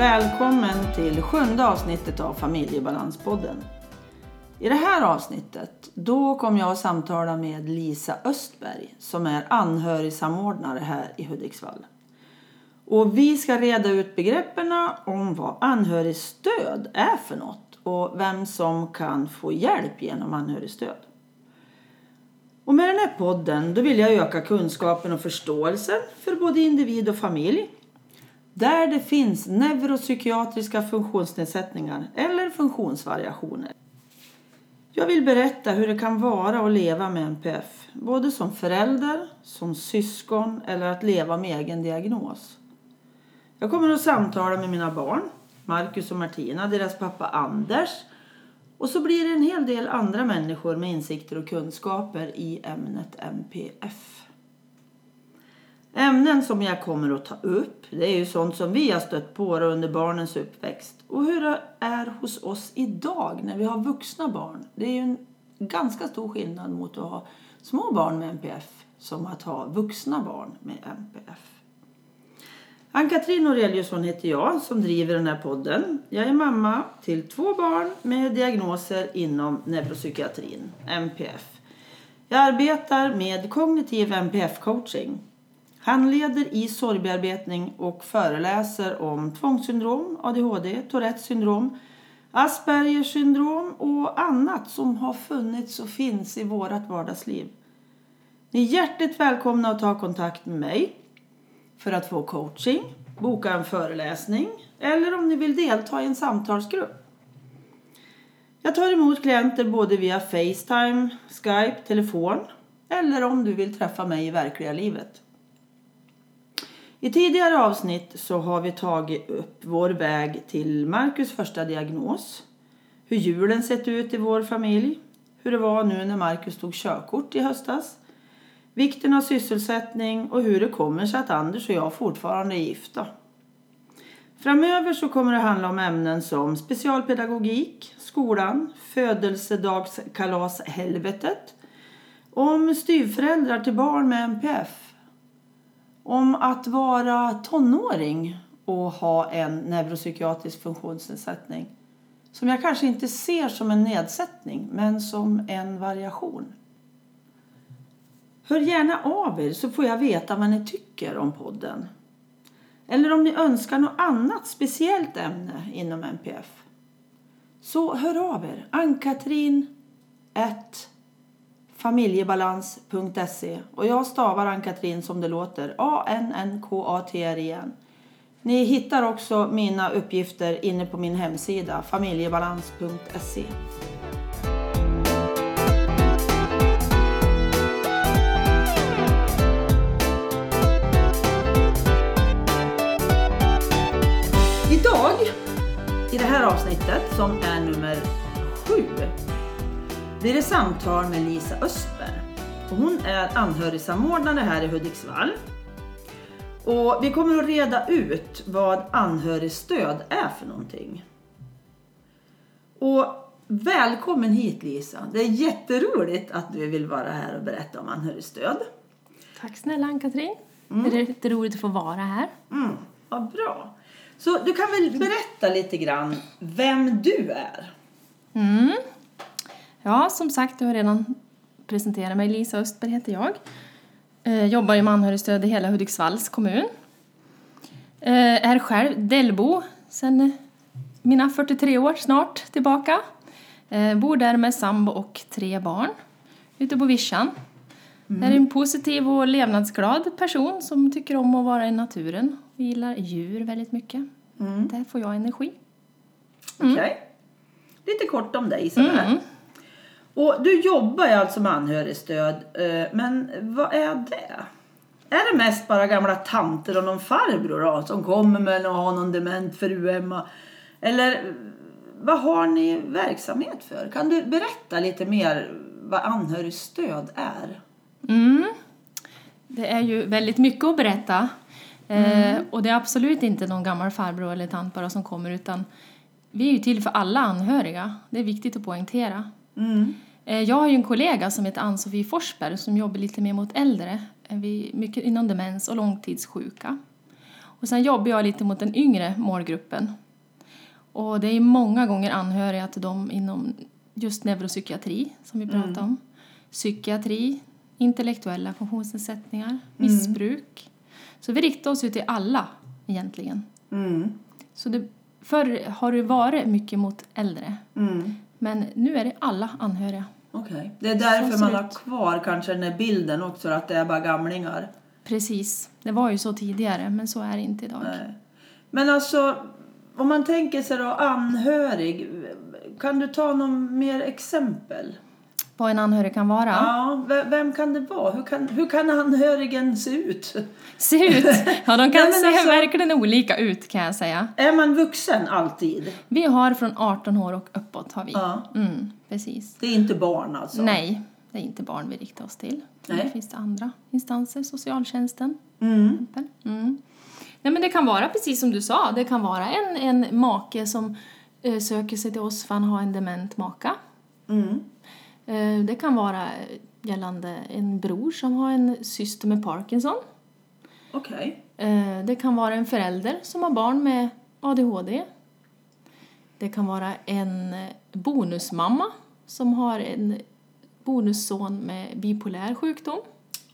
[0.00, 3.56] Välkommen till sjunde avsnittet av Familjebalanspodden.
[4.58, 10.78] I det här avsnittet då kommer jag att samtala med Lisa Östberg som är anhörigsamordnare
[10.78, 11.86] här i Hudiksvall.
[12.86, 14.72] Och vi ska reda ut begreppen
[15.04, 20.96] om vad anhörigstöd är för något och vem som kan få hjälp genom anhörigstöd.
[22.64, 27.08] Och med den här podden då vill jag öka kunskapen och förståelsen för både individ
[27.08, 27.70] och familj
[28.54, 33.72] där det finns neuropsykiatriska funktionsnedsättningar eller funktionsvariationer.
[34.92, 39.74] Jag vill berätta hur det kan vara att leva med NPF, både som förälder, som
[39.74, 42.58] syskon eller att leva med egen diagnos.
[43.58, 45.22] Jag kommer att samtala med mina barn,
[45.64, 47.90] Marcus och Martina, deras pappa Anders
[48.80, 53.16] och så blir det en hel del andra människor med insikter och kunskaper i ämnet
[53.18, 54.26] MPF.
[55.94, 59.34] Ämnen som jag kommer att ta upp det är ju sånt som vi har stött
[59.34, 60.94] på under barnens uppväxt.
[61.08, 64.64] Och hur det är hos oss idag när vi har vuxna barn.
[64.74, 65.18] Det är ju en
[65.58, 67.26] ganska stor skillnad mot att ha
[67.62, 71.60] små barn med MPF som att ha vuxna barn med MPF.
[72.92, 76.02] Ann-Katrin Aureliusson heter jag som driver den här podden.
[76.08, 81.60] Jag är mamma till två barn med diagnoser inom neuropsykiatrin, MPF.
[82.28, 85.18] Jag arbetar med kognitiv MPF-coaching
[85.82, 91.78] Handleder i sorgbearbetning och föreläser om tvångssyndrom, ADHD, Tourettes syndrom,
[92.30, 97.48] Aspergers syndrom och annat som har funnits och finns i vårt vardagsliv.
[98.50, 100.96] Ni är hjärtligt välkomna att ta kontakt med mig
[101.78, 104.48] för att få coaching, boka en föreläsning
[104.80, 107.06] eller om ni vill delta i en samtalsgrupp.
[108.62, 112.38] Jag tar emot klienter både via Facetime, Skype, telefon
[112.88, 115.22] eller om du vill träffa mig i verkliga livet.
[117.02, 122.42] I tidigare avsnitt så har vi tagit upp vår väg till Marcus första diagnos,
[123.08, 124.98] hur julen sett ut i vår familj,
[125.42, 127.96] hur det var nu när Marcus tog körkort i höstas,
[128.74, 133.06] vikten av sysselsättning och hur det kommer sig att Anders och jag fortfarande är gifta.
[134.38, 141.54] Framöver så kommer det handla om ämnen som specialpedagogik, skolan, födelsedagskalashelvetet,
[142.34, 144.89] om styvföräldrar till barn med MPF
[146.10, 151.66] om att vara tonåring och ha en neuropsykiatrisk funktionsnedsättning
[152.32, 156.52] som jag kanske inte ser som en nedsättning men som en variation.
[158.42, 161.86] Hör gärna av er så får jag veta vad ni tycker om podden.
[162.88, 166.62] Eller om ni önskar något annat speciellt ämne inom MPF.
[167.60, 168.68] Så hör av er.
[168.70, 169.66] Ann-Katrin
[170.34, 170.89] 1
[171.80, 177.72] familjebalans.se och jag stavar Ann-Katrin som det låter, A-N-N-K-A-T-R-I-N.
[178.42, 183.44] Ni hittar också mina uppgifter inne på min hemsida familjebalans.se.
[194.70, 195.16] Idag,
[196.12, 198.19] i det här avsnittet som är nummer
[200.20, 202.20] blir det samtal med Lisa Östberg.
[202.70, 205.30] Hon är anhörigsamordnare här i Hudiksvall.
[206.64, 211.04] Och vi kommer att reda ut vad anhörigstöd är för någonting.
[212.78, 213.04] Och
[213.46, 214.98] välkommen hit Lisa.
[215.12, 218.56] Det är jätteroligt att du vill vara här och berätta om anhörigstöd.
[219.40, 220.36] Tack snälla Ann-Katrin.
[220.70, 220.90] Mm.
[220.90, 222.28] Det är jätteroligt att få vara här.
[222.50, 222.76] Mm,
[223.08, 223.74] vad bra.
[224.18, 227.74] Så du kan väl berätta lite grann vem du är?
[228.32, 228.72] Mm.
[229.82, 231.14] Ja, som sagt, du har redan
[231.66, 232.28] presenterat mig.
[232.28, 233.30] Lisa Östberg heter jag.
[234.22, 236.68] Eh, jobbar med anhörigstöd i hela Hudiksvalls kommun.
[238.00, 240.32] Eh, är själv Dellbo sedan
[241.02, 243.00] mina 43 år snart tillbaka.
[243.68, 245.90] Eh, bor där med sambo och tre barn
[246.58, 247.30] ute på vischan.
[248.10, 248.22] Mm.
[248.22, 252.96] Är en positiv och levnadsglad person som tycker om att vara i naturen och gillar
[252.96, 254.08] djur väldigt mycket.
[254.40, 254.68] Mm.
[254.68, 255.52] Där får jag energi.
[256.60, 256.72] Mm.
[256.72, 256.84] Okej.
[256.84, 256.96] Okay.
[257.86, 259.04] Lite kort om dig sådär.
[259.06, 259.18] Mm.
[260.14, 264.44] Och du jobbar ju alltså med anhörigstöd, eh, men vad är det?
[265.10, 268.92] Är det mest bara gamla tanter och någon farbror då, som kommer med och har
[268.92, 270.26] någon dement fru hemma?
[270.80, 271.34] Eller
[272.00, 273.90] vad har ni verksamhet för?
[273.92, 275.50] Kan du berätta lite mer
[275.82, 277.60] vad anhörigstöd är?
[278.08, 278.44] Mm.
[279.48, 281.28] Det är ju väldigt mycket att berätta.
[281.88, 282.44] Eh, mm.
[282.50, 285.64] och det är absolut inte någon gammal farbror eller tant bara som kommer utan
[286.30, 287.96] vi är ju till för alla anhöriga.
[288.10, 289.30] Det är viktigt att poängtera.
[289.56, 289.94] Mm.
[290.24, 293.50] Eh, jag har ju en kollega som heter Ann-Sofie Forsberg som jobbar lite mer mot
[293.54, 294.02] äldre,
[294.72, 296.78] mycket inom demens och långtidssjuka.
[297.40, 299.92] Och sen jobbar jag lite mot den yngre målgruppen.
[300.92, 303.54] Och det är många gånger anhöriga till dem inom
[303.94, 305.96] just neuropsykiatri som vi pratar om.
[306.50, 307.40] Psykiatri,
[307.78, 310.70] intellektuella funktionsnedsättningar, missbruk.
[311.20, 312.48] Så vi riktar oss ju till alla
[312.86, 313.42] egentligen.
[313.70, 314.12] Mm.
[314.54, 314.88] Så det,
[315.20, 317.56] förr har det varit mycket mot äldre.
[317.74, 318.14] Mm.
[318.42, 320.04] Men nu är det alla anhöriga.
[320.32, 320.70] Okej.
[320.80, 324.00] Det är därför man har kvar kanske den här bilden också, att det är bara
[324.00, 324.70] gamlingar.
[325.04, 325.70] Precis.
[325.82, 327.80] Det var ju så tidigare, men så är det inte idag.
[327.82, 328.14] Nej.
[328.70, 329.36] Men alltså,
[329.96, 332.10] om man tänker sig då anhörig,
[332.78, 334.96] kan du ta någon mer exempel?
[335.60, 336.48] Vad en anhörig kan vara.
[336.50, 338.10] Ja, ve- vem kan det vara?
[338.12, 340.34] Hur kan, hur kan anhörigen se ut?
[340.76, 341.24] Se ut!
[341.64, 344.28] Ja, de kan se alltså- verkligen olika ut kan jag säga.
[344.36, 345.92] Är man vuxen alltid?
[346.08, 348.12] Vi har från 18 år och uppåt har vi.
[348.12, 348.42] Ja.
[348.54, 349.56] Mm, precis.
[349.60, 350.62] Det är inte barn alltså?
[350.62, 352.60] Nej, det är inte barn vi riktar oss till.
[352.86, 353.00] Nej.
[353.04, 356.06] Det finns det andra instanser, socialtjänsten Mm.
[356.44, 356.78] Mm.
[357.42, 360.66] Nej, men det kan vara precis som du sa, det kan vara en, en make
[360.66, 360.96] som
[361.42, 363.74] eh, söker sig till oss för att han har en dement maka.
[364.28, 364.60] Mm.
[365.30, 366.28] Eh, det kan vara
[366.82, 369.96] gällande en bror som har en syster med Parkinson.
[370.92, 371.44] Okej.
[371.56, 374.08] Eh, Det kan vara en förälder som har barn med
[374.40, 375.04] ADHD.
[376.38, 377.54] Det kan vara en
[377.92, 378.86] bonusmamma
[379.26, 380.18] som har en
[380.84, 382.98] bonusson med bipolär sjukdom.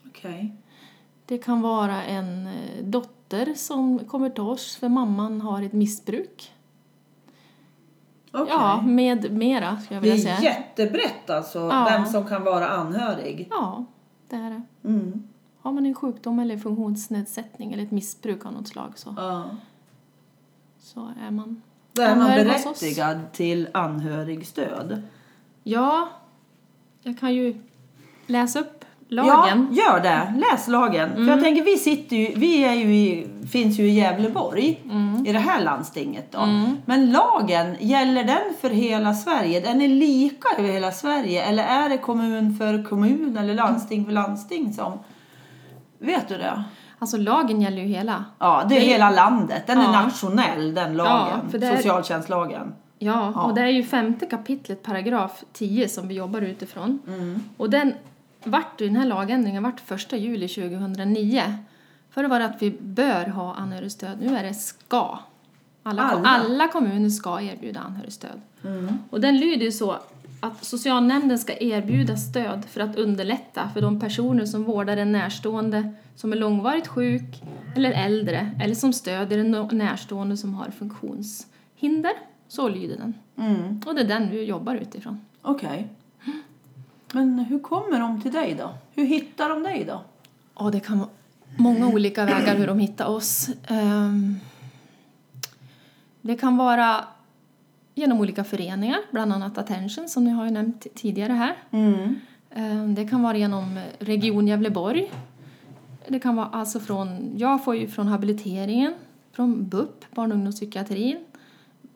[0.07, 0.57] Okej.
[1.27, 6.53] Det kan vara en eh, dotter som kommer till oss för mamman har ett missbruk.
[8.33, 8.47] Okej.
[8.59, 10.51] Ja, med mera skulle jag Det vilja är säga.
[10.53, 11.87] jättebrett alltså, Ja.
[11.91, 13.49] vem som kan vara anhörig.
[13.51, 13.85] Ja,
[14.29, 14.89] det är det.
[14.89, 15.23] Mm.
[15.61, 19.45] Har man en sjukdom eller funktionsnedsättning eller ett missbruk av något slag så, Ja.
[20.79, 21.63] så är man
[21.93, 25.03] Då är man berättigad till anhörigstöd.
[25.63, 26.09] Ja,
[27.03, 27.61] jag kan ju
[28.27, 28.76] läsa upp
[29.09, 29.69] lagen.
[29.73, 30.35] Ja, gör det.
[30.51, 31.15] Läs lagen.
[31.15, 34.81] För jag tänker, vi sitter ju, vi är ju i, finns ju i Gävleborg,
[35.27, 36.49] i det här landstinget då.
[36.85, 39.61] Men lagen, gäller den för hela Sverige?
[39.61, 41.43] Den är lika över hela Sverige?
[41.45, 44.99] Eller är det kommun för kommun eller landsting för landsting som...
[45.99, 46.65] Vet du det?
[46.99, 48.25] Alltså lagen gäller ju hela.
[48.39, 49.63] Ja, det är Det är- hela landet.
[49.67, 49.91] Den är Ja.
[50.03, 51.39] nationell, den lagen.
[51.53, 52.75] det är- Socialtjänstlagen.
[52.99, 53.43] Ja, Ja.
[53.43, 56.99] och det är ju femte kapitlet, paragraf 10 som vi jobbar utifrån.
[57.07, 57.43] Mm.
[57.57, 57.93] Och den
[58.47, 61.43] vart, den här lagändringen vart första juli 2009.
[62.11, 65.19] Förr var det att vi bör ha anhörigstöd, nu är det ska.
[65.83, 66.29] Alla, Alla?
[66.29, 68.41] alla kommuner ska erbjuda anhörigstöd.
[69.11, 69.97] Och den lyder ju så
[70.41, 75.95] att socialnämnden ska erbjuda stöd för att underlätta för de personer som vårdar en närstående
[76.17, 77.43] som är långvarigt sjuk
[77.77, 82.13] eller äldre eller som stödjer en närstående som har funktionshinder.
[82.49, 83.15] Så lyder den.
[83.39, 83.83] Mm.
[83.87, 85.21] Och det är den vi jobbar utifrån.
[85.43, 85.89] Okej.
[87.13, 88.75] Men hur kommer de till dig då?
[88.95, 90.01] Hur hittar de dig då?
[90.59, 91.09] Ja, det kan vara
[91.59, 93.49] många olika vägar hur de hittar oss.
[93.69, 94.41] Ehm,
[96.21, 97.05] Det kan vara
[97.95, 101.57] genom olika föreningar, bland annat Attention som ni har nämnt tidigare här.
[101.71, 102.15] Mm.
[102.51, 105.13] Ehm, Det kan vara genom Region Gävleborg.
[106.09, 108.95] Det kan vara alltså från, jag får ju från habiliteringen,
[109.33, 111.25] från BUP, barn och ungdomspsykiatrin,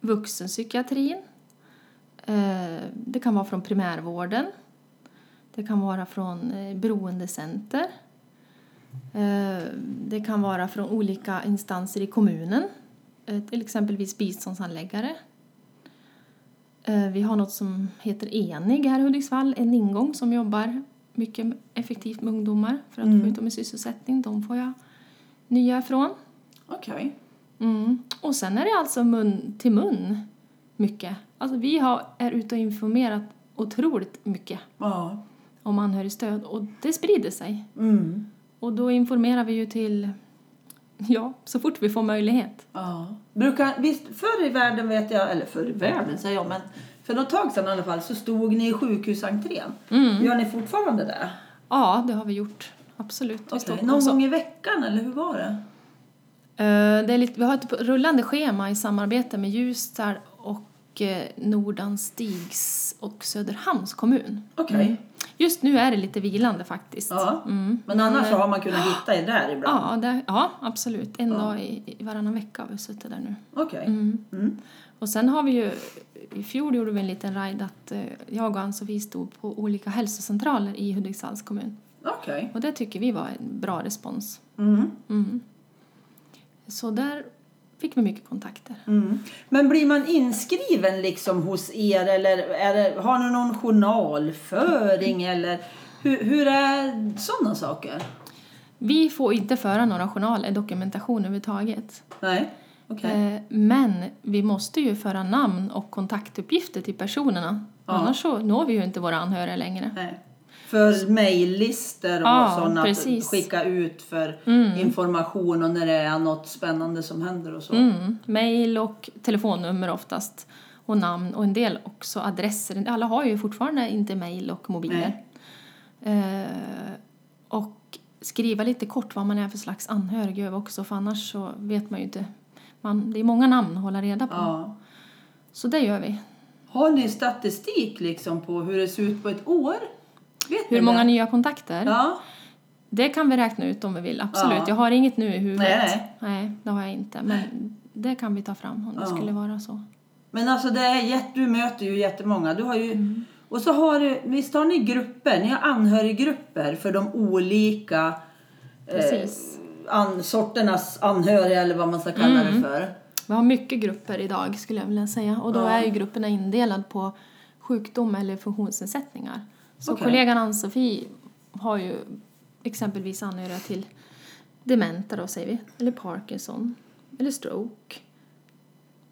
[0.01, 1.23] vuxenpsykiatrin.
[2.27, 4.47] Ehm, Det kan vara från primärvården.
[5.55, 7.87] Det kan vara från eh, beroendecenter.
[9.15, 9.65] Eh,
[10.09, 12.63] Det kan vara från olika instanser i kommunen,
[13.27, 15.17] eh, till exempelvis biståndshandläggare.
[16.83, 20.83] Eh, Vi har något som heter ENIG här i Hudiksvall, en ingång som jobbar
[21.15, 24.23] mycket effektivt med ungdomar för att få ut dem i sysselsättning.
[24.23, 24.73] De får jag
[25.49, 26.11] nya ifrån.
[26.67, 27.15] Okej.
[27.59, 28.03] Mm.
[28.21, 30.19] Och sen är det alltså mun till mun
[30.77, 31.17] mycket.
[31.39, 33.23] Alltså vi har, är ute och informerat
[33.57, 35.19] otroligt mycket Ja.
[35.63, 37.65] Om anhörigstöd och det sprider sig.
[37.77, 38.27] Mm.
[38.61, 40.09] Och då informerar vi ju till,
[40.99, 42.67] ja, så fort vi får möjlighet.
[42.73, 43.07] Ja.
[43.35, 46.61] Brukar, visst, förr i världen vet jag, eller förr i världen säger jag, men
[47.05, 49.73] för något tag sedan i alla fall så stod ni i sjukhusentrén.
[49.89, 50.25] Mm.
[50.25, 51.31] Gör ni fortfarande det?
[51.69, 52.73] Ja, det har vi gjort.
[52.97, 53.61] Absolut.
[53.61, 55.57] Står- Någon och så- gång i veckan eller hur var det?
[56.65, 60.15] Eh, det är lite, vi har ett rullande schema i samarbete med Ljusdal
[61.01, 64.43] och eh, Nordanstigs och Söderhamns kommun.
[64.55, 64.97] Okej.
[65.37, 67.11] Just nu är det lite vilande faktiskt.
[67.11, 67.43] Ja.
[67.47, 67.83] Mm.
[67.87, 69.85] Men annars så har man kunnat hitta er där ibland?
[69.85, 71.15] Ja, det, ja absolut.
[71.19, 73.35] En dag i, i varannan vecka har vi suttit där nu.
[73.55, 73.87] Okej.
[73.87, 74.25] Mm.
[74.33, 74.59] Mm.
[74.99, 75.71] Och sen har vi ju,
[76.35, 79.91] i fjol gjorde vi en liten ride att eh, jag och Ann-Sofie stod på olika
[79.91, 81.77] hälsocentraler i Hudiksvalls kommun.
[82.05, 82.51] Okej.
[82.55, 84.41] Och det tycker vi var en bra respons.
[84.59, 84.91] Mm.
[85.09, 85.41] Mm.
[86.67, 87.25] Så där
[87.81, 88.77] fick vi mycket kontakter.
[88.87, 89.19] Mm.
[89.49, 92.37] Men blir man inskriven liksom hos er eller
[92.75, 95.59] det, har ni någon journalföring eller
[96.03, 98.03] hur, hur är sådana saker?
[98.79, 102.03] Vi får inte föra några journaler, dokumentation överhuvudtaget.
[102.21, 102.51] Nej,
[102.89, 103.35] okej.
[103.35, 107.67] Eh, Men vi måste ju föra namn och kontaktuppgifter till personerna.
[107.87, 107.93] Ja.
[107.93, 109.91] Annars så når vi ju inte våra anhöriga längre.
[109.95, 110.19] Nej.
[110.71, 113.31] För mejllistor och Ja, sådana, att precis.
[113.31, 114.39] skicka ut för
[114.79, 117.75] information och när det är något spännande som händer och så.
[117.75, 118.19] Mm.
[118.27, 120.47] Mail och telefonnummer oftast.
[120.87, 122.85] Och namn och en del också adresser.
[122.89, 125.25] Alla har ju fortfarande inte mail och mobiler.
[126.03, 126.45] Eh,
[127.49, 131.51] och skriva lite kort vad man är för slags anhörig över också för annars så
[131.59, 132.25] vet man ju inte.
[132.81, 134.35] Man, det är många namn att hålla reda på.
[134.35, 134.77] Ja.
[135.53, 136.19] Så det gör vi.
[136.69, 139.77] Har ni statistik liksom på hur det ser ut på ett år?
[140.51, 141.05] Vet Hur många det?
[141.05, 141.85] nya kontakter?
[141.87, 142.19] Ja.
[142.91, 144.59] Det kan vi räkna ut om vi vill, absolut.
[144.59, 144.65] Ja.
[144.69, 145.69] Jag har inget nu i huvudet.
[145.69, 146.53] Nej, nej.
[146.63, 147.23] det har jag inte.
[147.23, 147.41] Men
[147.93, 149.07] det kan vi ta fram om det Ja.
[149.17, 149.81] skulle vara så.
[150.31, 152.55] Men alltså det är jätte, du möter ju jättemånga.
[152.55, 153.25] Du har ju, Mm.
[153.49, 155.41] Och så har du, visst har ni grupper?
[155.41, 158.13] Ni har anhöriggrupper för de olika
[158.87, 159.59] Precis.
[159.89, 162.55] eh, an, sorternas anhöriga eller vad man ska kalla Mm.
[162.55, 162.89] det för.
[163.27, 165.37] Vi har mycket grupper idag skulle jag vilja säga.
[165.43, 165.69] Och då Ja.
[165.71, 167.13] är ju grupperna indelade på
[167.59, 169.41] sjukdom eller funktionsnedsättningar.
[169.81, 170.05] Så Okej.
[170.05, 171.05] kollegan Ann-Sofie
[171.53, 171.97] har ju
[172.63, 173.87] exempelvis anhöriga till
[174.65, 175.59] dementa då säger vi.
[175.79, 176.75] Eller Parkinson.
[177.19, 177.97] Eller stroke.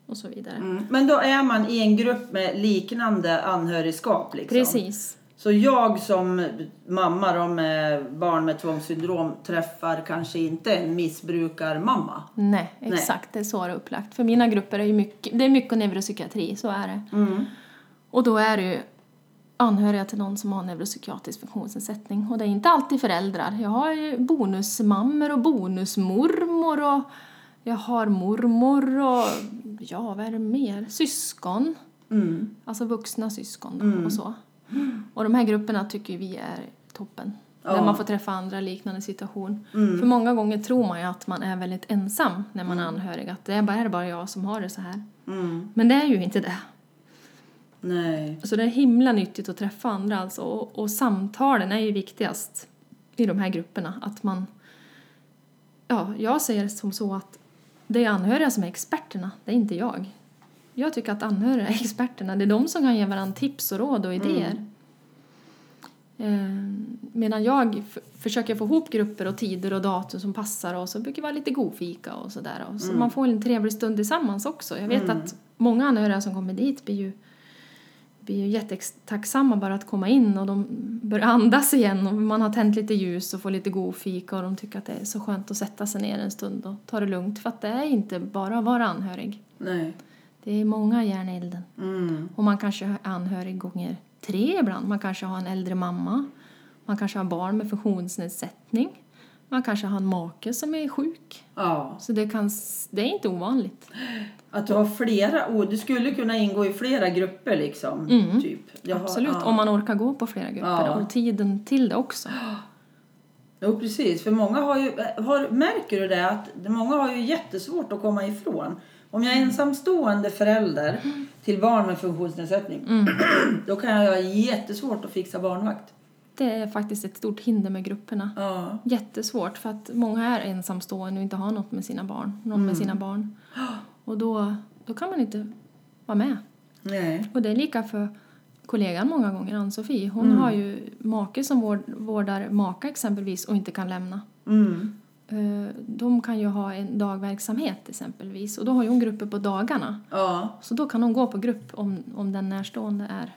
[0.07, 0.57] Och så vidare.
[0.57, 0.87] Mm.
[0.91, 4.59] Men då är man i en grupp med liknande anhörigskap liksom.
[4.59, 5.19] Precis.
[5.37, 6.49] Så jag som
[6.87, 12.23] mamma då med barn med tvångssyndrom träffar kanske inte en missbrukarmamma.
[12.35, 12.93] Nej, Nej.
[12.93, 13.33] exakt.
[13.33, 14.15] Det är så det är upplagt.
[14.15, 17.17] För mina grupper är ju mycket, det är mycket neuropsykiatri, så är det.
[17.17, 17.45] Mm.
[18.11, 18.79] Och då är det ju
[19.59, 22.27] anhöriga till någon som har neuropsykiatrisk funktionsnedsättning.
[22.31, 23.59] Och det är inte alltid föräldrar.
[23.61, 27.03] Jag har ju bonusmammor och bonusmormor och
[27.63, 29.25] jag har mormor och
[29.81, 30.87] ja, vad är det mer?
[30.89, 31.75] Syskon.
[32.11, 32.57] Mm.
[32.65, 34.35] Alltså vuxna syskon då, och så.
[35.15, 36.61] Och de här grupperna tycker vi är
[36.93, 37.33] toppen.
[37.63, 37.85] Där Ja.
[37.85, 39.67] man får träffa andra liknande situation.
[39.73, 43.29] För många gånger tror man ju att man är väldigt ensam när man är anhörig.
[43.29, 45.03] Att det är bara, är det bara jag som har det så här.
[45.27, 45.69] Mm.
[45.75, 46.57] Men det är ju inte det.
[47.81, 48.41] Nej.
[48.45, 50.43] Så det är himla nyttigt att träffa andra alltså.
[50.43, 52.69] Och, och samtalen är ju viktigast
[53.17, 53.95] i de här grupperna.
[54.03, 54.47] Att man...
[55.89, 57.39] Ja, jag säger det som så att
[57.87, 60.05] det är anhöriga som är experterna, det är inte jag.
[60.75, 62.37] Jag tycker att anhöriga är experterna.
[62.37, 64.67] Det är de som kan ge varandra tips och råd och idéer.
[66.19, 66.29] Eh,
[67.13, 67.83] medan jag
[68.19, 71.33] försöker få ihop grupper och tider och datum som passar och så brukar det vara
[71.33, 72.67] lite godfika och sådär.
[72.69, 74.79] Och Så man får en trevlig stund tillsammans också.
[74.79, 77.13] Jag vet att många anhöriga som kommer dit blir ju
[78.29, 80.67] blir ju jättetacksamma bara att komma in och de
[81.03, 84.43] börjar andas igen och man har tänt lite ljus och får lite god fika och
[84.43, 87.01] de tycker att det är så skönt att sätta sig ner en stund och ta
[87.01, 89.43] det lugnt för att det är inte bara att vara anhörig.
[89.59, 89.97] Nej.
[90.45, 91.63] Det är många järn i elden.
[91.79, 92.29] Mm.
[92.35, 94.89] Och man kanske är anhörig gånger tre ibland.
[94.89, 96.25] Man kanske har en äldre mamma.
[96.85, 99.03] Man kanske har barn med funktionsnedsättning.
[99.49, 101.45] Man kanske har en make som är sjuk.
[101.55, 101.97] Ja.
[102.01, 102.51] Så det, kan,
[102.91, 103.91] det är inte ovanligt.
[104.51, 105.71] Att du har flera ord.
[105.71, 108.09] Du skulle kunna ingå i flera grupper liksom.
[108.09, 108.43] Mm.
[108.43, 108.61] Typ.
[108.83, 109.45] Jag har- Absolut, ja.
[109.45, 110.95] om man orkar gå på flera grupper Ja.
[110.95, 112.29] och tiden till det också.
[113.61, 114.23] Jo, precis.
[114.25, 118.27] För många har ju, har, märker du det att många har ju jättesvårt att komma
[118.27, 118.81] ifrån.
[119.11, 121.01] Om jag är ensamstående förälder
[121.45, 123.07] till barn med funktionsnedsättning,
[123.67, 125.95] då kan jag ha jättesvårt att fixa barnvakt.
[126.39, 128.31] Det är faktiskt ett stort hinder med grupperna.
[128.37, 128.79] Ja.
[128.85, 132.41] Jättesvårt för att många är ensamstående och inte har något med sina barn.
[132.45, 133.37] Någon med sina barn.
[134.05, 134.55] Och då,
[134.87, 135.47] då kan man inte
[136.07, 136.37] vara med.
[136.83, 137.31] Nej.
[137.35, 138.09] Och det är lika för
[138.67, 140.09] kollegan många gånger, Ann-Sofie.
[140.09, 144.21] Hon har ju make som vård, vårdar maka exempelvis och inte kan lämna.
[144.47, 144.95] Mm.
[145.29, 149.39] Eh, De kan ju ha en dagverksamhet exempelvis och då har ju hon grupper på
[149.39, 150.01] dagarna.
[150.11, 150.49] Ja.
[150.63, 153.37] Så då kan hon gå på grupp om, om den närstående är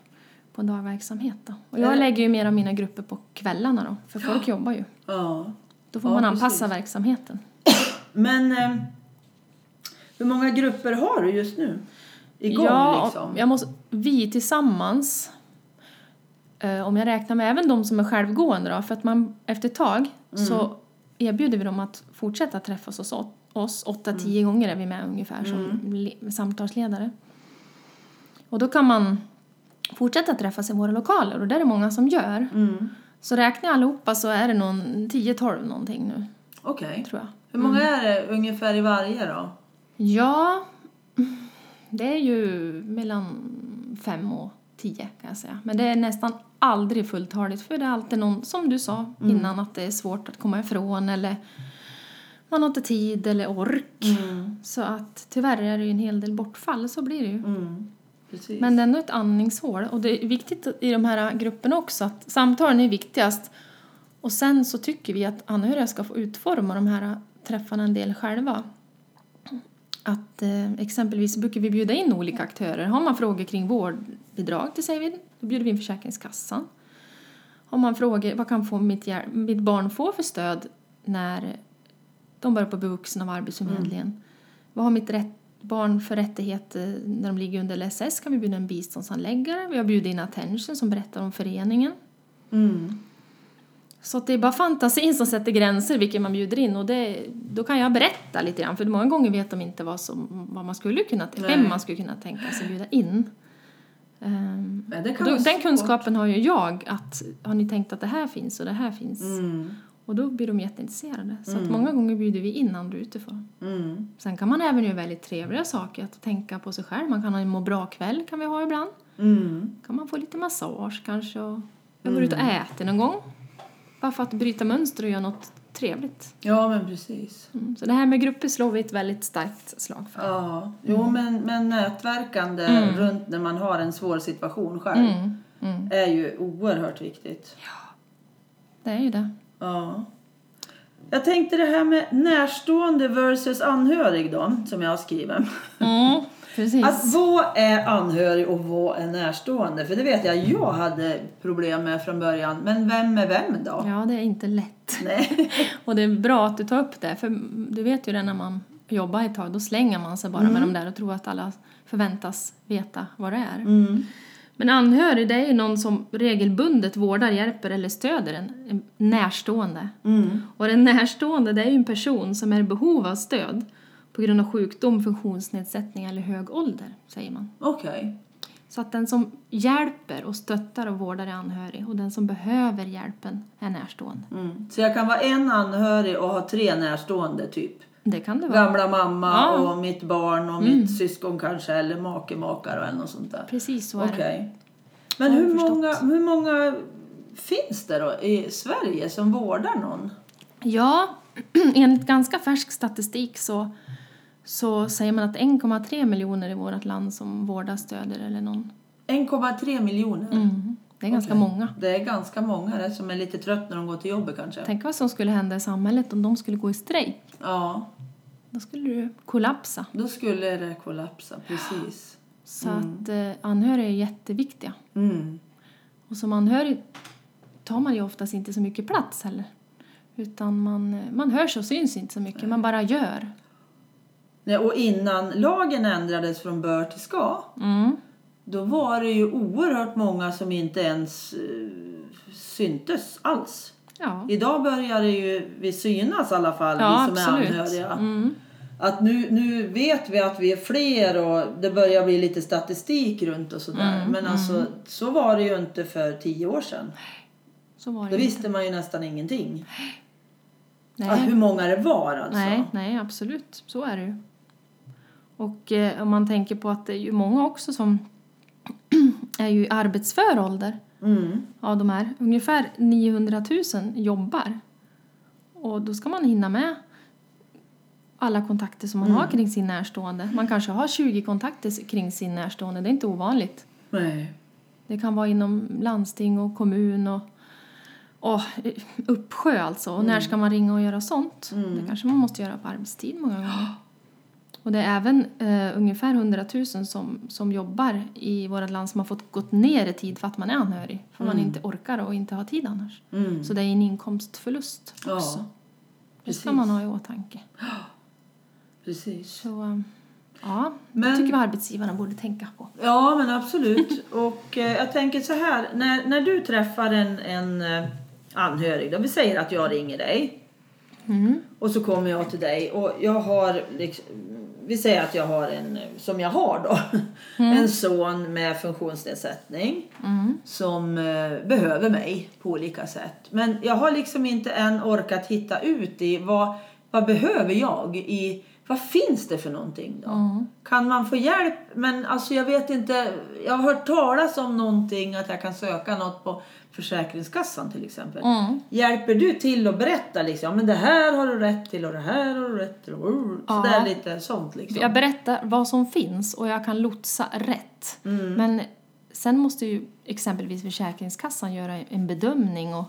[0.53, 1.35] på dagverksamhet.
[1.45, 1.53] Då.
[1.69, 4.71] Och jag Eller- lägger ju mer av mina grupper på kvällarna då, för folk jobbar
[4.71, 4.83] ju.
[5.05, 5.51] ja.
[5.91, 6.77] Då får Ja, man anpassa precis.
[6.77, 7.39] verksamheten.
[8.13, 8.75] Men eh,
[10.17, 11.79] hur många grupper har du just nu?
[12.39, 13.37] Igång ja, liksom?
[13.37, 15.31] jag måste, vi tillsammans,
[16.59, 19.69] eh, om jag räknar med även de som är självgående då, för att man efter
[19.69, 20.45] ett tag Mm.
[20.45, 20.75] så
[21.17, 23.13] erbjuder vi dem att fortsätta träffas hos
[23.53, 23.83] oss.
[23.85, 24.23] Åtta, Mm.
[24.23, 27.09] tio gånger är vi med ungefär som le- samtalsledare.
[28.49, 29.17] Och då kan man
[29.95, 32.47] fortsätta träffas i våra lokaler och det är det många som gör.
[32.53, 32.89] Mm.
[33.21, 36.25] Så räknar jag allihopa så är det någon 10-12 någonting nu,
[36.61, 37.05] Okej.
[37.09, 37.27] tror jag.
[37.51, 39.49] Hur många är det ungefär i varje då?
[39.97, 40.65] Ja,
[41.89, 43.25] det är ju mellan
[44.03, 45.59] fem och tio kan jag säga.
[45.63, 49.59] Men det är nästan aldrig fulltaligt för det är alltid någon, som du sa innan,
[49.59, 51.35] att det är svårt att komma ifrån eller
[52.49, 54.03] man har inte tid eller ork.
[54.63, 57.37] Så att tyvärr är det ju en hel del bortfall, så blir det ju.
[57.37, 57.91] Mm.
[58.31, 58.61] Precis.
[58.61, 62.03] Men det är ändå ett andningshål och det är viktigt i de här grupperna också
[62.03, 63.51] att samtalen är viktigast
[64.21, 68.13] Och sen så tycker vi att anhöriga ska få utforma de här träffarna en del
[68.13, 68.63] själva.
[70.03, 72.85] Att eh, exempelvis brukar vi bjuda in olika aktörer.
[72.85, 76.67] Har man frågor kring vårdbidrag till säger vi, då bjuder vi in Försäkringskassan.
[77.65, 80.67] Har man frågor, vad kan få mitt, mitt barn få för stöd
[81.03, 81.57] när
[82.39, 84.21] de börjar på vuxna av Arbetsförmedlingen?
[84.73, 88.19] Vad har mitt rätt, barn för rättigheter när de ligger under LSS?
[88.19, 89.67] Kan vi bjuda en biståndshandläggare?
[89.67, 91.91] Vi har bjudit in Attention som berättar om föreningen.
[92.51, 92.99] Mm.
[94.01, 97.63] Så det är bara fantasin som sätter gränser vilken man bjuder in och det, då
[97.63, 100.75] kan jag berätta lite grann för många gånger vet de inte vad, som, vad man
[100.75, 101.57] skulle kunna, Nej.
[101.57, 103.29] vem man skulle kunna tänka sig bjuda in.
[105.17, 108.59] Kan då, den kunskapen har ju jag att har ni tänkt att det här finns
[108.59, 109.75] och det här finns Mm.
[110.11, 111.35] Och då blir de jätteintresserade.
[111.43, 113.47] Så att många gånger bjuder vi in andra utifrån.
[113.61, 114.07] Mm.
[114.17, 117.09] Sen kan man även göra väldigt trevliga saker, att tänka på sig själv.
[117.09, 118.89] Man kan ha en må bra-kväll kan vi ha ibland.
[119.17, 119.75] Mm.
[119.85, 121.59] kan man få lite massage kanske och
[122.01, 123.15] jag går ut och äter någon gång.
[124.01, 126.35] Bara för att bryta mönster och göra något trevligt.
[126.39, 127.49] Ja, men precis.
[127.53, 127.75] Mm.
[127.75, 130.21] Så det här med grupper slår vi ett väldigt starkt slag för.
[130.27, 135.37] Ja, jo men, men nätverkande runt när man har en svår situation själv Mm.
[135.61, 135.89] Mm.
[135.91, 137.57] är ju oerhört viktigt.
[138.83, 139.29] Det är ju det.
[139.61, 140.05] Ja.
[141.09, 145.31] Jag tänkte det här med närstående versus anhörig då, som jag har skrivit.
[145.79, 146.21] Mm.
[146.55, 146.85] Precis.
[146.85, 149.85] Att vad är anhörig och vad är närstående?
[149.85, 152.57] För det vet jag jag hade problem med från början.
[152.63, 153.83] Men vem är vem då?
[153.87, 154.99] Ja, det är inte lätt.
[155.03, 155.51] Nej.
[155.85, 157.29] Och det är bra att du tar upp det, för
[157.75, 160.61] du vet ju det när man jobbar ett tag, då slänger man sig bara med
[160.61, 161.51] de där och tror att alla
[161.85, 163.59] förväntas veta vad det är.
[163.59, 164.05] Mm.
[164.55, 169.89] Men anhörig, det är ju någon som regelbundet vårdar, hjälper eller stöder en, en närstående.
[170.03, 170.41] Mm.
[170.57, 173.65] Och den närstående, det är ju en person som är i behov av stöd
[174.13, 177.49] på grund av sjukdom, funktionsnedsättning eller hög ålder, säger man.
[177.59, 178.17] Okej.
[178.69, 182.85] Så att den som hjälper och stöttar och vårdar är anhörig och den som behöver
[182.85, 184.23] hjälpen är närstående.
[184.31, 184.69] Mm.
[184.71, 187.77] Så jag kan vara en anhörig och ha tre närstående typ?
[188.03, 188.65] Det kan det vara.
[188.65, 189.55] Gamla mamma Ja.
[189.55, 189.67] Mm.
[189.67, 193.45] och mitt barn och mitt syskon kanske eller make, makar eller något sånt där.
[193.49, 194.55] Precis så är Okej.
[195.17, 195.69] Men Har jag hur förstått.
[195.71, 196.75] många, hur många
[197.35, 200.11] finns det då i Sverige som vårdar någon?
[200.59, 200.69] det.
[200.69, 201.07] Ja,
[201.75, 203.69] enligt ganska färsk statistik så,
[204.45, 208.71] så säger man att 1,3 miljoner i vårt land som vårdar, stöder eller någon.
[209.07, 210.31] 1,3 miljoner.
[210.31, 210.75] Mm.
[211.01, 211.39] Det är ganska Okej.
[211.39, 211.67] många.
[211.79, 214.61] Det är ganska många det, som är lite trött när de går till jobbet kanske.
[214.65, 217.21] Tänk vad som skulle hända i samhället om de skulle gå i strejk.
[217.39, 217.89] Ja,
[218.49, 219.85] Då skulle du kollapsa.
[219.91, 221.35] då skulle det kollapsa.
[221.47, 222.17] Precis.
[222.43, 224.73] Så att eh, anhöriga är jätteviktiga.
[224.93, 225.39] Mm.
[226.07, 226.83] Och som anhörig
[227.63, 229.43] tar man ju oftast inte så mycket plats heller.
[230.15, 233.31] Utan man, man hörs och syns inte så mycket, man bara gör.
[234.43, 237.97] Nej, och innan lagen ändrades från bör till ska, Mm.
[238.43, 241.69] Då var det ju oerhört många som inte ens uh,
[242.33, 243.73] syntes alls.
[243.99, 247.49] Ja, Idag börjar det ju vi synas i alla fall, ja vi som är absolut.
[247.49, 247.91] anhöriga.
[247.91, 248.35] Mm.
[248.79, 253.23] Att nu, nu vet vi att vi är fler och det börjar bli lite statistik
[253.23, 253.97] runt och sådär.
[253.97, 256.91] Mm, Men alltså, så var det ju inte för tio år sedan.
[257.77, 258.25] Så var det Då inte.
[258.25, 259.65] visste man ju nästan ingenting.
[260.95, 261.09] Nej.
[261.09, 262.39] Att hur många det var alltså.
[262.39, 263.63] nej, nej, absolut.
[263.67, 264.15] Så är det ju.
[265.37, 267.99] Och eh, om man tänker på att det är ju många också som
[269.37, 271.41] är ju i arbetsför ålder Mm.
[271.59, 272.09] av de här.
[272.19, 274.59] Ungefär 900 000 jobbar.
[275.53, 276.75] Och då ska man hinna med
[278.17, 279.21] alla kontakter som man Mm.
[279.21, 280.29] har kring sin närstående.
[280.33, 283.65] Man kanske har 20 kontakter kring sin närstående, det är inte ovanligt.
[283.89, 284.33] Nej.
[284.87, 287.21] Det kan vara inom landsting och kommun och,
[288.19, 288.41] och
[289.07, 289.93] uppsjö alltså.
[289.95, 291.51] Och när ska man ringa och göra sånt?
[291.55, 293.67] Det kanske man måste göra på arbetstid många gånger.
[294.63, 298.99] Och det är även eh, ungefär 100 000 som, som jobbar i vårt land som
[298.99, 301.05] har fått gått ner i tid för att man är anhörig.
[301.11, 303.01] För man inte orkar och inte har tid annars.
[303.11, 303.43] Mm.
[303.43, 305.45] Så det är en inkomstförlust Ja, också.
[306.23, 307.39] det ska man ha i åtanke.
[308.85, 309.31] Precis.
[309.33, 309.79] Så eh,
[310.41, 312.67] ja, Men- det tycker vi arbetsgivarna borde tänka på.
[312.81, 314.05] Ja, men absolut.
[314.11, 317.89] Och eh, jag tänker så här, när, när du träffar en, en eh,
[318.33, 320.37] anhörig, då vi säger att jag ringer dig
[321.05, 321.41] Mm.
[321.59, 324.05] och så kommer jag till dig och jag har, liksom,
[324.65, 326.79] vi säger att jag har en, som jag har då,
[327.43, 330.37] en son med funktionsnedsättning Mm.
[330.45, 333.13] som eh, behöver mig på olika sätt.
[333.29, 336.53] Men jag har liksom inte än orkat hitta ut i vad,
[336.91, 340.11] vad behöver jag i vad finns det för någonting då?
[340.11, 340.47] Mm.
[340.63, 341.53] Kan man få hjälp?
[341.73, 343.13] Men alltså jag vet inte.
[343.45, 348.23] Jag har hört talas om någonting att jag kan söka något på Försäkringskassan till exempel.
[348.23, 348.59] Mm.
[348.69, 350.49] Hjälper du till att berätta liksom?
[350.49, 352.93] Ja, men det här har du rätt till och det här har du rätt till.
[352.93, 353.53] Och, så Ja.
[353.53, 354.81] där lite sånt liksom.
[354.81, 357.99] Jag berättar vad som finns och jag kan lotsa rätt.
[358.05, 358.33] Mm.
[358.33, 358.61] Men
[359.11, 362.85] sen måste ju exempelvis Försäkringskassan göra en bedömning och,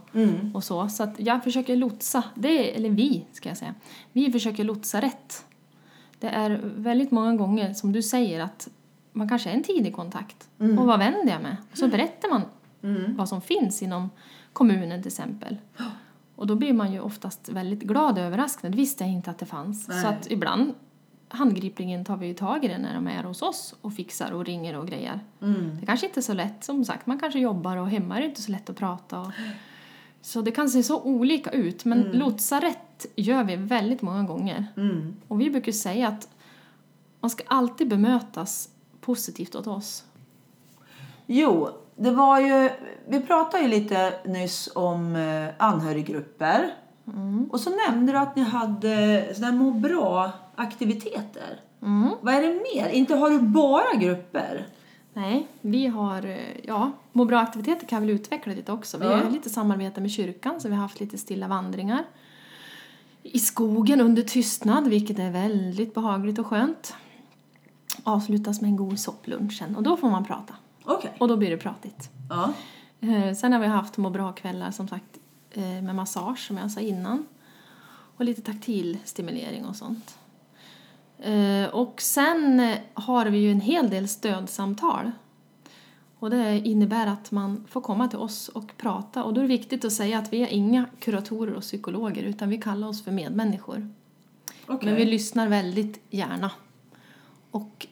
[0.54, 0.88] och så.
[0.88, 3.74] Så att jag försöker lotsa, det, eller vi ska jag säga,
[4.12, 5.44] vi försöker lotsa rätt.
[6.22, 8.68] Det är väldigt många gånger som du säger att
[9.12, 10.48] man kanske är en tidig kontakt.
[10.58, 11.56] Och vad vänder jag med?
[11.70, 12.42] Och så berättar man
[13.16, 14.10] vad som finns inom
[14.52, 15.56] kommunen till exempel.
[16.36, 18.72] Och då blir man ju oftast väldigt glad och överraskad.
[18.72, 19.88] Det visste jag inte att det fanns.
[19.88, 20.02] Nej.
[20.02, 20.74] Så att ibland
[21.28, 24.44] handgripligen tar vi ju tag i det när de är hos oss och fixar och
[24.44, 25.20] ringer och grejer.
[25.80, 28.26] Det kanske inte är så lätt, som sagt, man kanske jobbar och hemma är det
[28.26, 29.20] inte så lätt att prata.
[29.20, 29.32] Och...
[30.20, 32.81] Så det kan se så olika ut, men lotsa rätt
[33.16, 34.66] gör vi väldigt många gånger.
[35.28, 36.28] Och vi brukar säga att
[37.20, 38.68] man ska alltid bemötas
[39.00, 40.04] positivt åt oss.
[41.26, 42.70] Jo, det var ju...
[43.08, 46.74] Vi pratade ju lite nyss om eh, anhöriggrupper.
[47.50, 51.60] Och så nämnde du att ni hade sådana må bra-aktiviteter.
[52.20, 52.88] Vad är det mer?
[52.88, 54.66] Inte har du bara grupper?
[55.14, 58.98] Nej, vi har, eh, ja, må bra-aktiviteter kan vi väl utveckla lite också.
[58.98, 59.16] Vi Ja.
[59.16, 62.04] har lite samarbete med kyrkan så vi har haft lite stilla vandringar
[63.22, 66.94] i skogen under tystnad, vilket är väldigt behagligt och skönt.
[68.04, 70.54] Avslutas med en god sopplunch sen och då får man prata.
[70.84, 71.14] Okej.
[71.20, 72.10] Och då blir det pratigt.
[72.30, 72.52] Ja.
[73.00, 75.18] Eh, Sen har vi haft må bra-kvällar som sagt
[75.50, 77.26] eh, med massage som jag sa innan.
[78.16, 80.18] Och lite taktil stimulering och sånt.
[81.18, 85.10] Eh, Och sen har vi ju en hel del stödsamtal.
[86.22, 89.24] Och det innebär att man får komma till oss och prata.
[89.24, 92.48] Och då är det viktigt att säga att vi är inga kuratorer och psykologer utan
[92.48, 93.88] vi kallar oss för medmänniskor.
[94.66, 94.88] Okej.
[94.88, 96.50] Men vi lyssnar väldigt gärna.
[97.50, 97.86] Och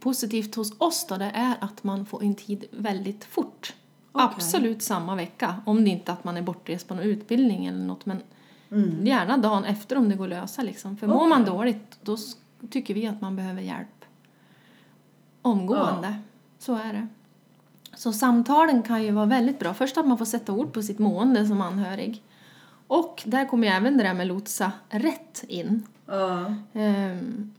[0.00, 3.74] positivt hos oss då, det är att man får en tid väldigt fort.
[4.12, 4.28] Okej.
[4.34, 5.62] Absolut samma vecka.
[5.66, 8.06] Om det inte är att man är bortrest på någon utbildning eller något.
[8.06, 8.22] Men
[9.06, 10.96] gärna dagen efter om det går att lösa liksom.
[10.96, 12.16] För mår man dåligt då
[12.70, 14.04] tycker vi att man behöver hjälp
[15.42, 16.18] omgående.
[16.58, 17.08] Så är det.
[17.96, 19.74] Så samtalen kan ju vara väldigt bra.
[19.74, 22.22] Först att man får sätta ord på sitt mående som anhörig.
[22.86, 25.86] Och där kommer ju även det där med lotsa rätt in.
[26.72, 27.52] Ehm,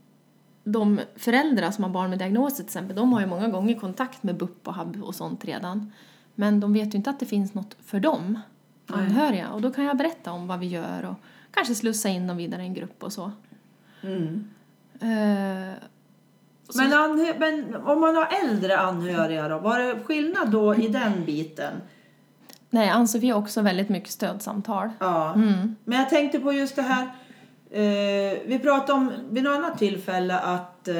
[0.64, 4.22] De föräldrar som har barn med diagnoser till exempel, de har ju många gånger kontakt
[4.22, 5.92] med BUP och HAB och sånt redan.
[6.34, 8.40] Men de vet ju inte att det finns något för dem,
[8.86, 9.48] anhöriga.
[9.50, 11.14] Och då kan jag berätta om vad vi gör och
[11.50, 13.32] kanske slussa in dem vidare i en grupp och så.
[15.00, 15.74] Ehm,
[16.74, 19.58] Men, anhö- men om man har äldre anhöriga då?
[19.58, 21.72] Var det skillnad då i den biten?
[22.70, 24.88] nej, Ann-Sofie har också väldigt mycket stödsamtal.
[24.98, 25.34] Ja.
[25.84, 27.02] Men jag tänkte på just det här.
[27.70, 30.94] Eh, vi pratade om vid något annat tillfälle att eh,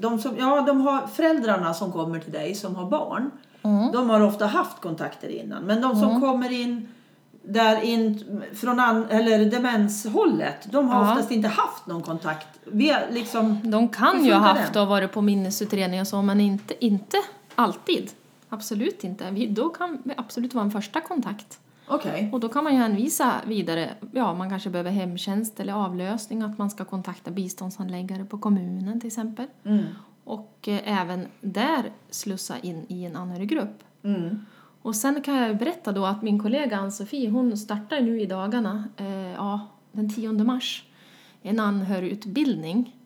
[0.00, 3.30] de, som, ja, de har föräldrarna som kommer till dig som har barn.
[3.92, 5.64] De har ofta haft kontakter innan.
[5.64, 6.88] Men de som kommer in
[7.46, 10.72] där in från an, eller demenshållet.
[10.72, 11.10] De har Ja.
[11.12, 12.46] oftast inte haft någon kontakt.
[12.64, 14.80] Vi liksom, De kan ju ha haft det?
[14.80, 17.16] och varit på minnesutredning och så, men inte, inte
[17.54, 18.10] alltid.
[18.48, 19.30] Absolut inte.
[19.30, 21.58] Vi, då kan vi absolut vara en första kontakt.
[21.88, 22.30] Okej.
[22.32, 26.58] Och då kan man ju hänvisa vidare, ja man kanske behöver hemtjänst eller avlösning, att
[26.58, 29.46] man ska kontakta biståndshandläggare på kommunen till exempel.
[30.24, 33.82] Och eh, även där slussa in i en anhöriggrupp.
[34.04, 34.46] Mm.
[34.84, 38.84] Och sen kan jag berätta då att min kollega Ann-Sofie, hon startar nu i dagarna,
[38.96, 39.60] eh, ja
[39.92, 40.84] den 10 mars,
[41.42, 42.96] en anhörigutbildning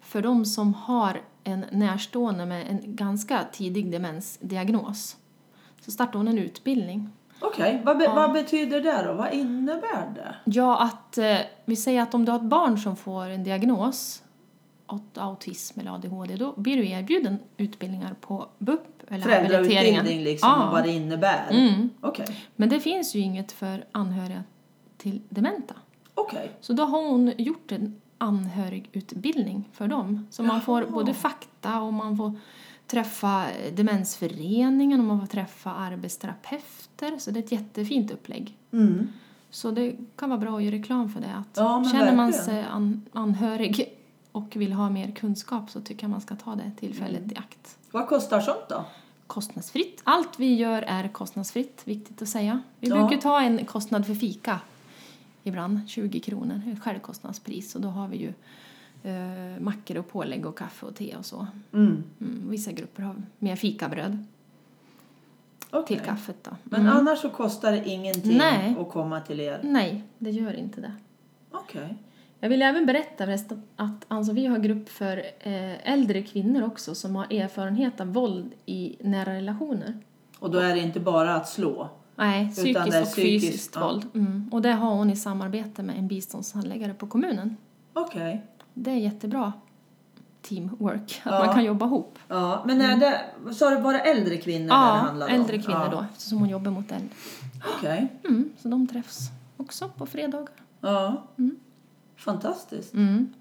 [0.00, 5.16] för de som har en närstående med en ganska tidig demensdiagnos.
[5.80, 7.08] Så startar hon en utbildning.
[7.40, 9.12] Okej, vad, be, vad betyder det då?
[9.12, 10.34] Vad innebär det?
[10.44, 14.22] Ja, att eh, vi säger att om du har ett barn som får en diagnos,
[14.86, 19.22] aut- autism eller ADHD, då blir du erbjuden utbildningar på BUP eller.
[19.24, 20.66] Föräldrautbildning liksom, Ja.
[20.66, 21.50] och vad det innebär?
[21.50, 21.90] Mm.
[22.00, 22.26] Okej.
[22.56, 24.44] Men det finns ju inget för anhöriga
[24.98, 25.74] till dementa.
[26.14, 26.50] Okej.
[26.60, 30.26] Så då har hon gjort en anhörigutbildning för dem.
[30.30, 32.32] Så man får både fakta och man får
[32.86, 37.18] träffa Demensföreningen och man får träffa arbetsterapeuter.
[37.18, 38.56] Så det är ett jättefint upplägg.
[38.72, 39.08] Mm.
[39.50, 41.34] Så det kan vara bra att göra reklam för det.
[41.34, 43.92] Att Ja, känner man sig an, anhörig
[44.32, 47.32] och vill ha mer kunskap så tycker jag man ska ta det tillfället Mm.
[47.32, 47.78] i akt.
[47.92, 48.84] Vad kostar sånt då?
[49.26, 50.00] Kostnadsfritt.
[50.04, 52.62] Allt vi gör är kostnadsfritt, viktigt att säga.
[52.80, 52.94] Vi Ja.
[53.06, 54.60] brukar ta en kostnad för fika
[55.42, 57.74] ibland, 20 kronor, ett självkostnadspris.
[57.74, 58.32] Och då har vi ju
[59.10, 61.46] eh, mackor och pålägg och kaffe och te och så.
[61.72, 62.04] Mm.
[62.20, 64.24] Mm, vissa grupper har mer fikabröd
[65.70, 65.96] Okej.
[65.96, 66.50] till kaffet då.
[66.64, 68.76] Men annars så kostar det ingenting Nej.
[68.80, 69.60] att komma till er?
[69.62, 70.92] Nej, det gör inte det.
[71.50, 71.96] Okej.
[72.44, 77.16] Jag vill även berätta förresten att Ann-Sofie har grupp för eh, äldre kvinnor också som
[77.16, 79.98] har erfarenhet av våld i nära relationer.
[80.38, 81.88] Och då är det inte bara att slå?
[82.16, 83.14] Nej, psykiskt och psykiskt,
[83.46, 83.86] fysiskt ja.
[83.86, 84.06] våld.
[84.14, 84.48] Mm.
[84.52, 87.56] Och det har hon i samarbete med en biståndshandläggare på kommunen.
[87.92, 88.42] Okej.
[88.74, 89.52] Det är jättebra.
[90.42, 91.44] teamwork, att Ja.
[91.46, 92.18] man kan jobba ihop.
[92.28, 93.20] Ja, men är det,
[93.54, 95.34] sa du bara äldre kvinnor det Ja, handlar om?
[95.34, 95.88] äldre kvinnor ja.
[95.90, 97.08] då, eftersom hon jobbar mot äldre.
[97.78, 98.08] Okej.
[98.24, 99.18] Mm, så de träffs
[99.56, 100.48] också på fredagar.
[100.80, 101.22] Ja.
[102.24, 102.94] Fantastiskt.
[102.94, 103.32] Mm,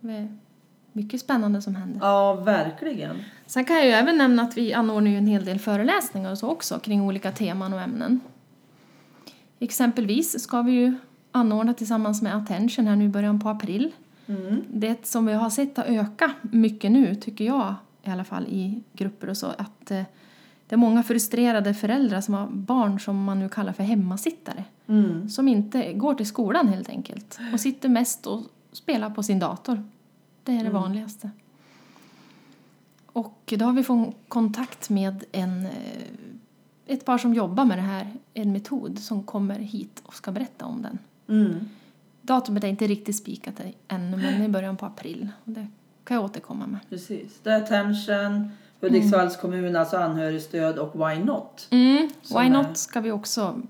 [0.92, 2.00] mycket spännande som händer.
[2.02, 3.24] Ja, verkligen.
[3.46, 6.38] Sen kan jag ju även nämna att vi anordnar ju en hel del föreläsningar och
[6.38, 8.20] så också kring olika teman och ämnen.
[9.60, 10.94] Exempelvis ska vi ju
[11.32, 13.92] anordna tillsammans med Attention här nu i början på april.
[14.28, 14.64] Mm.
[14.70, 18.84] Det som vi har sett att öka mycket nu, tycker jag i alla fall i
[18.94, 20.04] grupper och så, att eh,
[20.68, 24.64] det är många frustrerade föräldrar som har barn som man nu kallar för hemmasittare.
[24.88, 25.30] Mm.
[25.30, 29.84] Som inte går till skolan helt enkelt och sitter mest och spelar på sin dator.
[30.44, 31.30] Det är det vanligaste.
[33.06, 35.72] Och då har vi fått kontakt med en, eh,
[36.86, 40.66] ett par som jobbar med det här, en metod som kommer hit och ska berätta
[40.66, 40.98] om den.
[41.38, 41.70] Mm.
[42.22, 43.54] Datumet är inte riktigt spikat
[43.88, 45.28] ännu men i början på april.
[45.46, 45.68] Och det
[46.04, 46.80] kan jag återkomma med.
[46.90, 47.40] Precis.
[47.44, 51.68] Det är Attention, Hudiksvalls kommun, alltså anhörigstöd och Why Not.
[51.72, 52.10] Mm.
[52.30, 53.62] Why är- Not ska vi också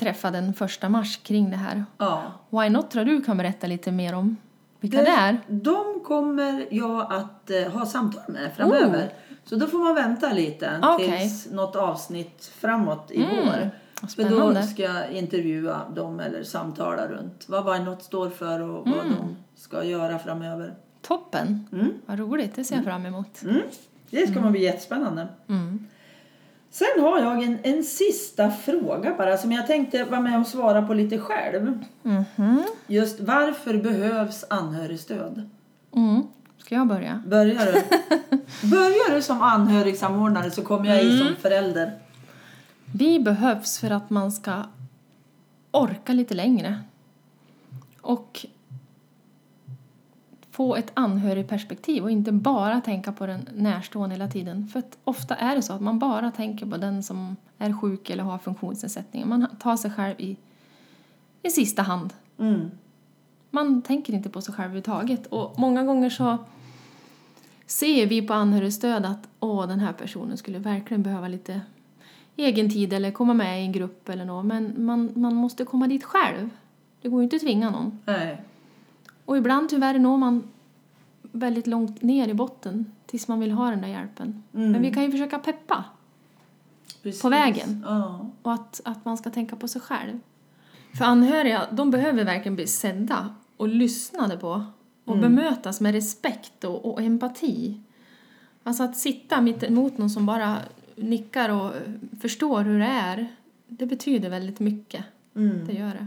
[0.00, 1.84] träffa den första mars kring det här.
[1.98, 2.22] Ja.
[2.50, 4.36] Why Not tror du kan berätta lite mer om
[4.80, 5.40] vilka det är?
[5.48, 9.12] De kommer jag att eh, ha samtal med framöver.
[9.44, 10.94] Så då får man vänta lite Oh.
[10.94, 11.18] Okej.
[11.20, 13.36] tills något avsnitt framåt i Mm.
[13.36, 13.70] vår.
[14.02, 14.62] Vad För då Spännande.
[14.62, 19.14] ska jag intervjua dem eller samtala runt vad Why Not står för och vad Mm.
[19.18, 20.74] de ska göra framöver.
[21.02, 21.68] Toppen!
[21.72, 21.92] Mm.
[22.06, 23.42] Vad roligt, det ser jag fram emot.
[23.42, 23.62] Mm.
[24.10, 25.28] Det ska man bli jättespännande.
[26.70, 26.94] Mm.
[26.96, 30.82] Sen har jag en, en sista fråga bara som jag tänkte vara med och svara
[30.82, 31.84] på lite själv.
[32.02, 32.62] Mhm.
[32.86, 35.50] Just varför behövs anhörigstöd?
[35.96, 36.22] Mm.
[36.58, 37.22] Ska jag börja?
[37.26, 37.82] Börjar du?
[38.70, 41.98] Börjar du som anhörigsamordnare så kommer jag i som förälder.
[42.94, 44.62] Vi behövs för att man ska
[45.70, 46.78] orka lite längre.
[48.00, 48.46] Och
[50.50, 54.66] få ett anhörigperspektiv och inte bara tänka på den närstående hela tiden.
[54.66, 58.24] För ofta är det så att man bara tänker på den som är sjuk eller
[58.24, 59.28] har funktionsnedsättning.
[59.28, 60.36] Man tar sig själv i,
[61.42, 62.12] i sista hand.
[62.38, 62.70] Mm.
[63.50, 65.26] Man tänker inte på sig själv överhuvudtaget.
[65.26, 66.38] Och många gånger så
[67.66, 71.60] ser vi på anhörigstöd att åh, den här personen skulle verkligen behöva lite
[72.36, 74.46] egen tid eller komma med i en grupp eller något.
[74.46, 76.50] Men man, man måste komma dit själv.
[77.02, 77.98] Det går ju inte att tvinga någon.
[78.04, 78.42] Nej.
[79.30, 80.48] Och ibland tyvärr når man
[81.22, 84.42] väldigt långt ner i botten tills man vill ha den där hjälpen.
[84.54, 84.72] Mm.
[84.72, 85.84] Men vi kan ju försöka peppa
[87.02, 87.22] Precis.
[87.22, 87.84] På vägen.
[87.88, 88.30] Ja.
[88.42, 90.20] och att, att man ska tänka på sig själv.
[90.98, 94.64] För anhöriga, de behöver verkligen bli sedda och lyssnade på
[95.04, 97.80] och bemötas med respekt och, och empati.
[98.62, 100.56] Alltså att sitta mitt emot någon som bara
[100.96, 101.72] nickar och
[102.20, 103.28] förstår hur det är,
[103.68, 105.04] det betyder väldigt mycket.
[105.36, 105.66] Mm.
[105.66, 106.06] Det gör det.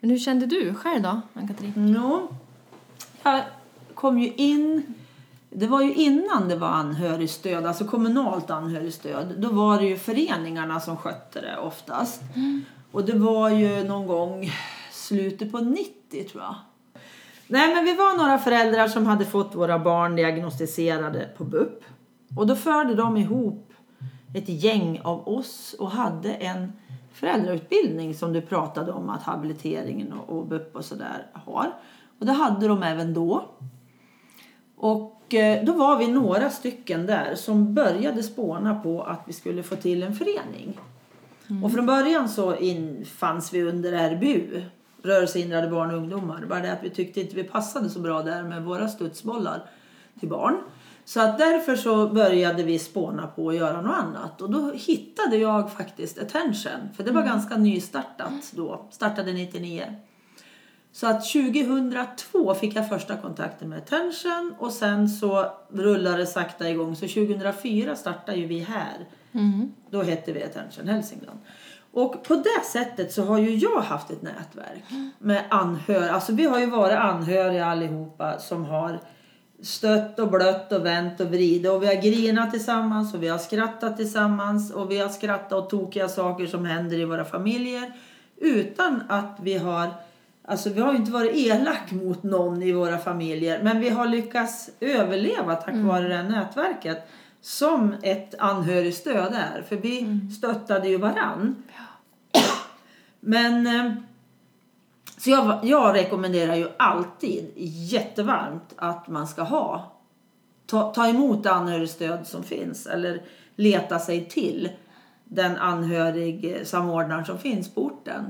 [0.00, 1.94] Men hur kände du själv då, Ann-Katrin?
[1.96, 2.28] Ja.
[3.24, 3.42] Jag
[3.94, 4.94] kom ju in...
[5.50, 9.34] Det var ju innan det var anhörigstöd, alltså kommunalt anhörigstöd.
[9.38, 12.22] Då var det ju föreningarna som skötte det oftast.
[12.92, 14.50] Och det var ju någon gång
[14.92, 16.54] slutet på 90 tror jag.
[17.46, 21.84] Nej men vi var några föräldrar som hade fått våra barn diagnostiserade på BUP.
[22.36, 23.72] Och då förde de ihop
[24.34, 26.72] ett gäng av oss och hade en
[27.12, 31.72] föräldrautbildning som du pratade om att habiliteringen och, och BUP och sådär har.
[32.18, 33.44] Och det hade de även då.
[34.76, 39.62] Och eh, då var vi några stycken där som började spåna på att vi skulle
[39.62, 40.80] få till en förening.
[41.64, 44.62] Och från början så in, fanns vi under RBU,
[45.02, 46.46] rörelsehindrade barn och ungdomar.
[46.48, 49.62] Bara det att vi tyckte inte vi passade så bra där med våra studsbollar
[50.20, 50.56] till barn.
[51.04, 54.42] Så att därför så började vi spåna på att göra något annat.
[54.42, 56.88] Och då hittade jag faktiskt Attention.
[56.96, 58.86] För det var ganska nystartat då.
[58.90, 59.96] Startade 99.
[60.94, 66.70] Så att 2002 fick jag första kontakten med Attention och sen så rullade det sakta
[66.70, 66.96] igång.
[66.96, 69.08] Så 2004 startade ju vi här.
[69.90, 71.38] Då hette vi Attention Hälsingland.
[71.92, 74.84] Och på det sättet så har ju jag haft ett nätverk
[75.18, 76.12] med anhöriga.
[76.12, 79.00] Alltså vi har ju varit anhöriga allihopa som har
[79.62, 81.70] stött och blött och vänt och vridit.
[81.70, 84.72] Och vi har grinat tillsammans och vi har skrattat tillsammans.
[84.72, 87.92] Och vi har skrattat åt tokiga saker som händer i våra familjer.
[88.36, 89.88] Utan att vi har
[90.44, 94.06] Alltså vi har ju inte varit elak mot någon i våra familjer men vi har
[94.06, 97.08] lyckats överleva tack vare det här nätverket
[97.40, 99.62] som ett anhörigstöd är.
[99.62, 101.62] För vi stöttade ju varann.
[103.20, 103.92] Men eh,
[105.18, 109.92] så jag, jag rekommenderar ju alltid jättevarmt att man ska ha
[110.66, 113.22] ta, ta emot anhörigstöd som finns eller
[113.56, 114.68] leta sig till
[115.24, 118.24] den anhörig samordnaren som finns på orten.